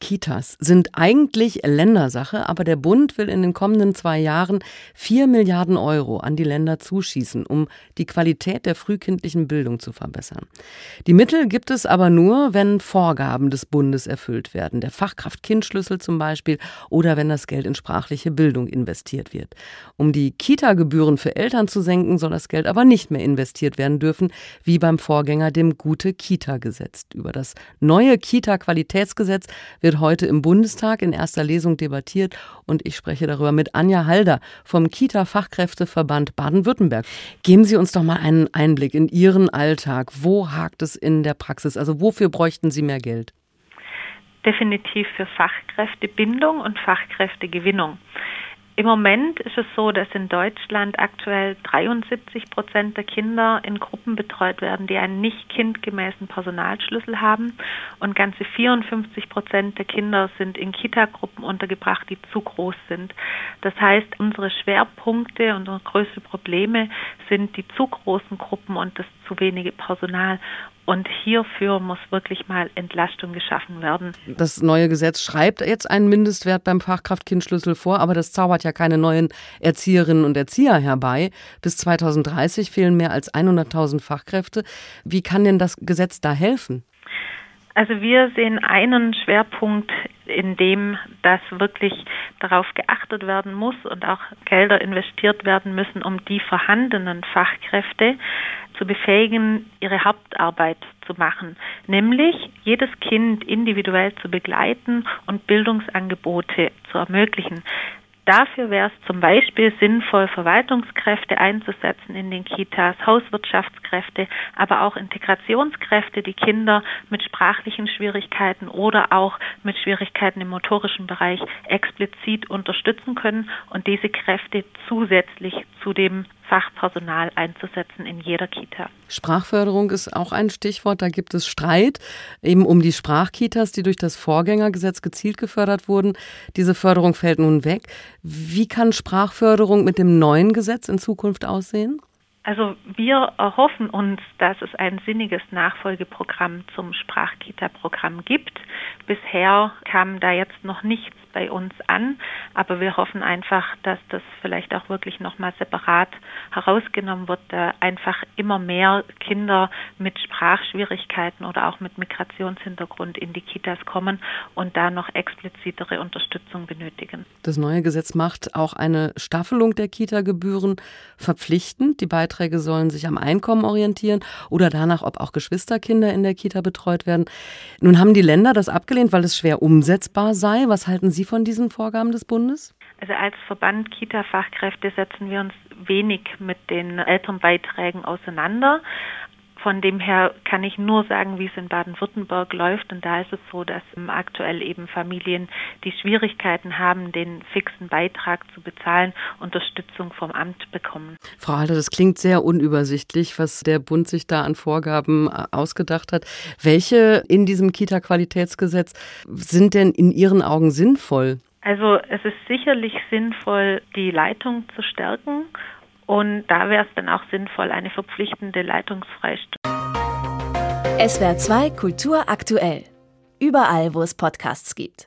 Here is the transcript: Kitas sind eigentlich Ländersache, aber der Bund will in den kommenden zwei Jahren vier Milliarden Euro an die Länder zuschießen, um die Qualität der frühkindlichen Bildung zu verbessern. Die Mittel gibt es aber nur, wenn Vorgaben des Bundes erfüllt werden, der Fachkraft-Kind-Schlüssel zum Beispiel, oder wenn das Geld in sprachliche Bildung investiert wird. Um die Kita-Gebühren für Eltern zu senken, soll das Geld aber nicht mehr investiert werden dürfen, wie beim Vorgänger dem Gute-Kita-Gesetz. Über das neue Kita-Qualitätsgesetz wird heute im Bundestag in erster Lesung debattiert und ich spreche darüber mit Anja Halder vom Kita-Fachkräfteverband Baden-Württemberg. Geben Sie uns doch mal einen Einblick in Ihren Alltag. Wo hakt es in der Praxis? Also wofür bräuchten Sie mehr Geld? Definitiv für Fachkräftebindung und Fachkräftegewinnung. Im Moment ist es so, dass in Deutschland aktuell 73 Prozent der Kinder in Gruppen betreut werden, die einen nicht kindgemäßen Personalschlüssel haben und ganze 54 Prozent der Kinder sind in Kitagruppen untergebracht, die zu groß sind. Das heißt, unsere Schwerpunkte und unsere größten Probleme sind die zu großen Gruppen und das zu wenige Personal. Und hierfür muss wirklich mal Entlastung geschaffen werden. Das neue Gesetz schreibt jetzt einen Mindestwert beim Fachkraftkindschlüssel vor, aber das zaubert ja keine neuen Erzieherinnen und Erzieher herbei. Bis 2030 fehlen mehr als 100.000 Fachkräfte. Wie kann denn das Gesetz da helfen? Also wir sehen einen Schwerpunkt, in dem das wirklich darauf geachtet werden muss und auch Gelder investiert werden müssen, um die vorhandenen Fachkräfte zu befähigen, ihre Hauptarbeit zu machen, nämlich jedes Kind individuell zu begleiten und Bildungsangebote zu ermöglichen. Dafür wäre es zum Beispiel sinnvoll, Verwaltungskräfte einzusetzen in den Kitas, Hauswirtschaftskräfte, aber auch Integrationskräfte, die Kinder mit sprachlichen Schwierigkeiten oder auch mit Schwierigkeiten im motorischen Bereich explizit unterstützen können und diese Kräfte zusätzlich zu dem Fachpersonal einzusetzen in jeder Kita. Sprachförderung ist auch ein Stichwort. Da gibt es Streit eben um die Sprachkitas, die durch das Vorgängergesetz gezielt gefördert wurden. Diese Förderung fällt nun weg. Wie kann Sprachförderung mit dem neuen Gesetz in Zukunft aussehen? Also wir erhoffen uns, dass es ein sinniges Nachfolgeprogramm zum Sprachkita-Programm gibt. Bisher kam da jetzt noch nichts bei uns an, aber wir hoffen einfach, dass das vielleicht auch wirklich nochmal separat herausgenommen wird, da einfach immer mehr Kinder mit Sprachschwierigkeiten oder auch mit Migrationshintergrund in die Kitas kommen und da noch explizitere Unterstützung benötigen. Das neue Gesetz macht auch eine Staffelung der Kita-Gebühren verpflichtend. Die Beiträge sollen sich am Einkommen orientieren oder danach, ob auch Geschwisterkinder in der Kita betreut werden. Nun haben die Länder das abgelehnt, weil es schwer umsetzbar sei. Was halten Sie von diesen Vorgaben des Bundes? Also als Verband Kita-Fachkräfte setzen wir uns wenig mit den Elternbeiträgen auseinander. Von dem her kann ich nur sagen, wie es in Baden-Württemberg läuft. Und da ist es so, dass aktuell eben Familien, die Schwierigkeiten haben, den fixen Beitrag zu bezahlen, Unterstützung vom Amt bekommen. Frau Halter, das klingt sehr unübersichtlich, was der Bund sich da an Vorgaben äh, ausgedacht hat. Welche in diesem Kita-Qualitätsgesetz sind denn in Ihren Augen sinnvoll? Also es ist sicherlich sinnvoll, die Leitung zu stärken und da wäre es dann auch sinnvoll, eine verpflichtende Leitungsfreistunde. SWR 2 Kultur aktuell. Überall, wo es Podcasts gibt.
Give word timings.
Kitas 0.00 0.56
sind 0.60 0.90
eigentlich 0.92 1.60
Ländersache, 1.64 2.48
aber 2.48 2.64
der 2.64 2.76
Bund 2.76 3.16
will 3.16 3.28
in 3.28 3.42
den 3.42 3.54
kommenden 3.54 3.94
zwei 3.94 4.18
Jahren 4.18 4.58
vier 4.94 5.26
Milliarden 5.26 5.76
Euro 5.76 6.18
an 6.18 6.36
die 6.36 6.44
Länder 6.44 6.78
zuschießen, 6.78 7.46
um 7.46 7.66
die 7.96 8.04
Qualität 8.04 8.66
der 8.66 8.74
frühkindlichen 8.74 9.48
Bildung 9.48 9.78
zu 9.78 9.92
verbessern. 9.92 10.46
Die 11.06 11.14
Mittel 11.14 11.48
gibt 11.48 11.70
es 11.70 11.86
aber 11.86 12.10
nur, 12.10 12.52
wenn 12.52 12.78
Vorgaben 12.80 13.48
des 13.50 13.64
Bundes 13.64 14.06
erfüllt 14.06 14.52
werden, 14.52 14.80
der 14.80 14.90
Fachkraft-Kind-Schlüssel 14.90 15.98
zum 15.98 16.18
Beispiel, 16.18 16.58
oder 16.90 17.16
wenn 17.16 17.30
das 17.30 17.46
Geld 17.46 17.66
in 17.66 17.74
sprachliche 17.74 18.30
Bildung 18.30 18.68
investiert 18.68 19.32
wird. 19.32 19.54
Um 19.96 20.12
die 20.12 20.32
Kita-Gebühren 20.32 21.16
für 21.16 21.36
Eltern 21.36 21.68
zu 21.68 21.80
senken, 21.80 22.18
soll 22.18 22.30
das 22.30 22.48
Geld 22.48 22.66
aber 22.66 22.84
nicht 22.84 23.10
mehr 23.10 23.22
investiert 23.22 23.78
werden 23.78 23.98
dürfen, 23.98 24.30
wie 24.62 24.78
beim 24.78 24.98
Vorgänger 24.98 25.50
dem 25.50 25.78
Gute-Kita-Gesetz. 25.78 27.06
Über 27.14 27.32
das 27.32 27.54
neue 27.80 28.18
Kita-Qualitätsgesetz 28.18 29.46
wird 29.86 30.00
heute 30.00 30.26
im 30.26 30.42
Bundestag 30.42 31.00
in 31.00 31.12
erster 31.12 31.44
Lesung 31.44 31.76
debattiert 31.76 32.36
und 32.66 32.84
ich 32.84 32.96
spreche 32.96 33.28
darüber 33.28 33.52
mit 33.52 33.76
Anja 33.76 34.04
Halder 34.04 34.40
vom 34.64 34.90
Kita-Fachkräfteverband 34.90 36.34
Baden-Württemberg. 36.34 37.06
Geben 37.44 37.62
Sie 37.62 37.76
uns 37.76 37.92
doch 37.92 38.02
mal 38.02 38.16
einen 38.16 38.52
Einblick 38.52 38.94
in 38.94 39.06
Ihren 39.06 39.48
Alltag. 39.48 40.10
Wo 40.22 40.50
hakt 40.50 40.82
es 40.82 40.96
in 40.96 41.22
der 41.22 41.34
Praxis? 41.34 41.76
Also 41.76 42.00
wofür 42.00 42.28
bräuchten 42.30 42.72
Sie 42.72 42.82
mehr 42.82 42.98
Geld? 42.98 43.32
Definitiv 44.44 45.06
für 45.16 45.26
Fachkräftebindung 45.36 46.58
und 46.58 46.76
Fachkräftegewinnung. 46.80 47.98
Im 48.78 48.84
Moment 48.84 49.40
ist 49.40 49.56
es 49.56 49.64
so, 49.74 49.90
dass 49.90 50.06
in 50.12 50.28
Deutschland 50.28 50.98
aktuell 50.98 51.56
73 51.62 52.50
Prozent 52.50 52.94
der 52.98 53.04
Kinder 53.04 53.62
in 53.64 53.80
Gruppen 53.80 54.16
betreut 54.16 54.60
werden, 54.60 54.86
die 54.86 54.98
einen 54.98 55.22
nicht 55.22 55.48
kindgemäßen 55.48 56.26
Personalschlüssel 56.26 57.18
haben 57.18 57.56
und 58.00 58.14
ganze 58.14 58.44
54 58.44 59.30
Prozent 59.30 59.78
der 59.78 59.86
Kinder 59.86 60.28
sind 60.36 60.58
in 60.58 60.72
Kitagruppen 60.72 61.42
untergebracht, 61.42 62.06
die 62.10 62.18
zu 62.34 62.42
groß 62.42 62.74
sind. 62.88 63.14
Das 63.62 63.74
heißt, 63.80 64.20
unsere 64.20 64.50
Schwerpunkte 64.50 65.54
und 65.54 65.70
unsere 65.70 65.80
größten 65.80 66.22
Probleme 66.22 66.90
sind 67.30 67.56
die 67.56 67.66
zu 67.68 67.86
großen 67.86 68.36
Gruppen 68.36 68.76
und 68.76 68.98
das 68.98 69.06
zu 69.26 69.40
wenige 69.40 69.72
Personal. 69.72 70.38
Und 70.86 71.08
hierfür 71.24 71.80
muss 71.80 71.98
wirklich 72.10 72.46
mal 72.48 72.70
Entlastung 72.76 73.32
geschaffen 73.32 73.82
werden. 73.82 74.12
Das 74.26 74.62
neue 74.62 74.88
Gesetz 74.88 75.22
schreibt 75.22 75.60
jetzt 75.60 75.90
einen 75.90 76.08
Mindestwert 76.08 76.62
beim 76.64 76.80
Fachkraftkindschlüssel 76.80 77.74
vor, 77.74 77.98
aber 77.98 78.14
das 78.14 78.32
zaubert 78.32 78.62
ja 78.62 78.72
keine 78.72 78.96
neuen 78.96 79.28
Erzieherinnen 79.60 80.24
und 80.24 80.36
Erzieher 80.36 80.76
herbei. 80.76 81.30
Bis 81.60 81.76
2030 81.76 82.70
fehlen 82.70 82.96
mehr 82.96 83.10
als 83.10 83.32
100.000 83.34 84.00
Fachkräfte. 84.00 84.62
Wie 85.04 85.22
kann 85.22 85.44
denn 85.44 85.58
das 85.58 85.76
Gesetz 85.76 86.20
da 86.20 86.32
helfen? 86.32 86.84
Also 87.74 88.00
wir 88.00 88.30
sehen 88.34 88.58
einen 88.58 89.12
Schwerpunkt, 89.12 89.92
in 90.24 90.56
dem 90.56 90.96
das 91.22 91.40
wirklich 91.50 91.92
darauf 92.40 92.66
geachtet 92.74 93.26
werden 93.26 93.54
muss 93.54 93.76
und 93.84 94.04
auch 94.04 94.20
Gelder 94.44 94.80
investiert 94.80 95.44
werden 95.44 95.74
müssen, 95.74 96.02
um 96.02 96.24
die 96.26 96.40
vorhandenen 96.40 97.22
Fachkräfte 97.32 98.16
zu 98.78 98.86
befähigen, 98.86 99.70
ihre 99.80 100.04
Hauptarbeit 100.04 100.78
zu 101.06 101.14
machen, 101.16 101.56
nämlich 101.86 102.34
jedes 102.62 102.90
Kind 103.00 103.44
individuell 103.44 104.14
zu 104.16 104.28
begleiten 104.28 105.06
und 105.26 105.46
Bildungsangebote 105.46 106.72
zu 106.90 106.98
ermöglichen. 106.98 107.62
Dafür 108.26 108.70
wäre 108.70 108.88
es 108.88 109.06
zum 109.06 109.20
Beispiel 109.20 109.72
sinnvoll, 109.78 110.26
Verwaltungskräfte 110.26 111.38
einzusetzen 111.38 112.16
in 112.16 112.32
den 112.32 112.44
Kitas, 112.44 112.96
Hauswirtschaftskräfte, 113.06 114.26
aber 114.56 114.82
auch 114.82 114.96
Integrationskräfte, 114.96 116.24
die 116.24 116.34
Kinder 116.34 116.82
mit 117.08 117.22
sprachlichen 117.22 117.86
Schwierigkeiten 117.86 118.66
oder 118.66 119.12
auch 119.12 119.38
mit 119.62 119.78
Schwierigkeiten 119.78 120.40
im 120.40 120.48
motorischen 120.48 121.06
Bereich 121.06 121.40
explizit 121.68 122.50
unterstützen 122.50 123.14
können 123.14 123.48
und 123.70 123.86
diese 123.86 124.08
Kräfte 124.08 124.64
zusätzlich 124.88 125.54
zu 125.86 125.92
dem 125.92 126.24
Fachpersonal 126.48 127.30
einzusetzen 127.36 128.06
in 128.06 128.18
jeder 128.18 128.48
Kita. 128.48 128.90
Sprachförderung 129.06 129.90
ist 129.90 130.12
auch 130.12 130.32
ein 130.32 130.50
Stichwort. 130.50 131.00
Da 131.00 131.08
gibt 131.10 131.32
es 131.32 131.46
Streit 131.46 132.00
eben 132.42 132.66
um 132.66 132.82
die 132.82 132.92
Sprachkitas, 132.92 133.70
die 133.70 133.84
durch 133.84 133.94
das 133.94 134.16
Vorgängergesetz 134.16 135.00
gezielt 135.00 135.36
gefördert 135.36 135.86
wurden. 135.86 136.14
Diese 136.56 136.74
Förderung 136.74 137.14
fällt 137.14 137.38
nun 137.38 137.64
weg. 137.64 137.82
Wie 138.22 138.66
kann 138.66 138.92
Sprachförderung 138.92 139.84
mit 139.84 139.98
dem 139.98 140.18
neuen 140.18 140.52
Gesetz 140.52 140.88
in 140.88 140.98
Zukunft 140.98 141.44
aussehen? 141.44 142.00
Also 142.46 142.76
wir 142.94 143.32
erhoffen 143.38 143.90
uns, 143.90 144.20
dass 144.38 144.56
es 144.62 144.72
ein 144.76 145.00
sinniges 145.04 145.42
Nachfolgeprogramm 145.50 146.62
zum 146.76 146.92
Sprachkita-Programm 146.92 148.24
gibt. 148.24 148.60
Bisher 149.08 149.72
kam 149.84 150.20
da 150.20 150.30
jetzt 150.30 150.62
noch 150.62 150.84
nichts 150.84 151.16
bei 151.36 151.50
uns 151.50 151.74
an, 151.86 152.18
aber 152.54 152.80
wir 152.80 152.96
hoffen 152.96 153.22
einfach, 153.22 153.66
dass 153.82 153.98
das 154.08 154.22
vielleicht 154.40 154.74
auch 154.74 154.88
wirklich 154.88 155.20
nochmal 155.20 155.52
separat 155.58 156.08
herausgenommen 156.50 157.28
wird, 157.28 157.40
da 157.48 157.74
einfach 157.80 158.16
immer 158.36 158.58
mehr 158.58 159.04
Kinder 159.20 159.70
mit 159.98 160.18
Sprachschwierigkeiten 160.18 161.44
oder 161.44 161.68
auch 161.68 161.78
mit 161.80 161.98
Migrationshintergrund 161.98 163.18
in 163.18 163.34
die 163.34 163.42
Kitas 163.42 163.78
kommen 163.84 164.18
und 164.54 164.78
da 164.78 164.90
noch 164.90 165.14
explizitere 165.14 166.00
Unterstützung 166.00 166.64
benötigen. 166.64 167.26
Das 167.42 167.58
neue 167.58 167.82
Gesetz 167.82 168.14
macht 168.14 168.54
auch 168.54 168.72
eine 168.72 169.12
Staffelung 169.18 169.74
der 169.74 169.88
Kita-Gebühren 169.88 170.76
verpflichtend. 171.18 172.00
Die 172.00 172.06
Beiträge 172.36 172.58
sollen 172.58 172.90
sich 172.90 173.06
am 173.06 173.16
Einkommen 173.16 173.64
orientieren 173.64 174.20
oder 174.50 174.68
danach, 174.68 175.02
ob 175.02 175.20
auch 175.20 175.32
Geschwisterkinder 175.32 176.12
in 176.12 176.22
der 176.22 176.34
Kita 176.34 176.60
betreut 176.60 177.06
werden. 177.06 177.24
Nun 177.80 177.98
haben 177.98 178.12
die 178.12 178.22
Länder 178.22 178.52
das 178.52 178.68
abgelehnt, 178.68 179.12
weil 179.12 179.24
es 179.24 179.38
schwer 179.38 179.62
umsetzbar 179.62 180.34
sei. 180.34 180.64
Was 180.68 180.86
halten 180.86 181.10
Sie 181.10 181.24
von 181.24 181.44
diesen 181.44 181.70
Vorgaben 181.70 182.12
des 182.12 182.26
Bundes? 182.26 182.74
Also 183.00 183.14
als 183.14 183.34
Verband 183.46 183.90
Kita-Fachkräfte 183.90 184.92
setzen 184.96 185.30
wir 185.30 185.40
uns 185.40 185.52
wenig 185.86 186.22
mit 186.38 186.58
den 186.68 186.98
Elternbeiträgen 186.98 188.04
auseinander. 188.04 188.82
Von 189.66 189.80
dem 189.80 189.98
her 189.98 190.32
kann 190.44 190.62
ich 190.62 190.78
nur 190.78 191.02
sagen, 191.06 191.40
wie 191.40 191.46
es 191.46 191.56
in 191.56 191.66
Baden-Württemberg 191.66 192.52
läuft. 192.52 192.92
Und 192.92 193.04
da 193.04 193.22
ist 193.22 193.32
es 193.32 193.40
so, 193.50 193.64
dass 193.64 193.82
aktuell 194.06 194.62
eben 194.62 194.86
Familien, 194.86 195.48
die 195.82 195.90
Schwierigkeiten 195.90 196.78
haben, 196.78 197.10
den 197.10 197.42
fixen 197.52 197.88
Beitrag 197.88 198.44
zu 198.54 198.60
bezahlen, 198.60 199.12
Unterstützung 199.40 200.12
vom 200.12 200.30
Amt 200.30 200.70
bekommen. 200.70 201.16
Frau 201.36 201.54
Halter, 201.54 201.74
das 201.74 201.90
klingt 201.90 202.16
sehr 202.18 202.44
unübersichtlich, 202.44 203.40
was 203.40 203.64
der 203.64 203.80
Bund 203.80 204.06
sich 204.06 204.28
da 204.28 204.44
an 204.44 204.54
Vorgaben 204.54 205.26
äh, 205.26 205.46
ausgedacht 205.50 206.12
hat. 206.12 206.26
Welche 206.62 207.24
in 207.26 207.44
diesem 207.44 207.72
Kita-Qualitätsgesetz 207.72 208.92
sind 209.26 209.74
denn 209.74 209.90
in 209.90 210.12
Ihren 210.12 210.42
Augen 210.42 210.70
sinnvoll? 210.70 211.40
Also 211.62 211.96
es 212.08 212.24
ist 212.24 212.36
sicherlich 212.46 212.92
sinnvoll, 213.10 213.82
die 213.96 214.12
Leitung 214.12 214.62
zu 214.76 214.82
stärken 214.82 215.46
und 216.06 216.44
da 216.48 216.68
wäre 216.70 216.84
es 216.84 216.94
dann 216.94 217.08
auch 217.08 217.22
sinnvoll, 217.30 217.70
eine 217.70 217.90
verpflichtende 217.90 218.62
Leitungsfreistunde. 218.62 219.56
SWR 220.98 221.36
2 221.36 221.70
Kultur 221.70 222.28
aktuell. 222.28 222.84
Überall, 223.38 223.92
wo 223.92 224.02
es 224.02 224.14
Podcasts 224.14 224.74
gibt. 224.74 224.94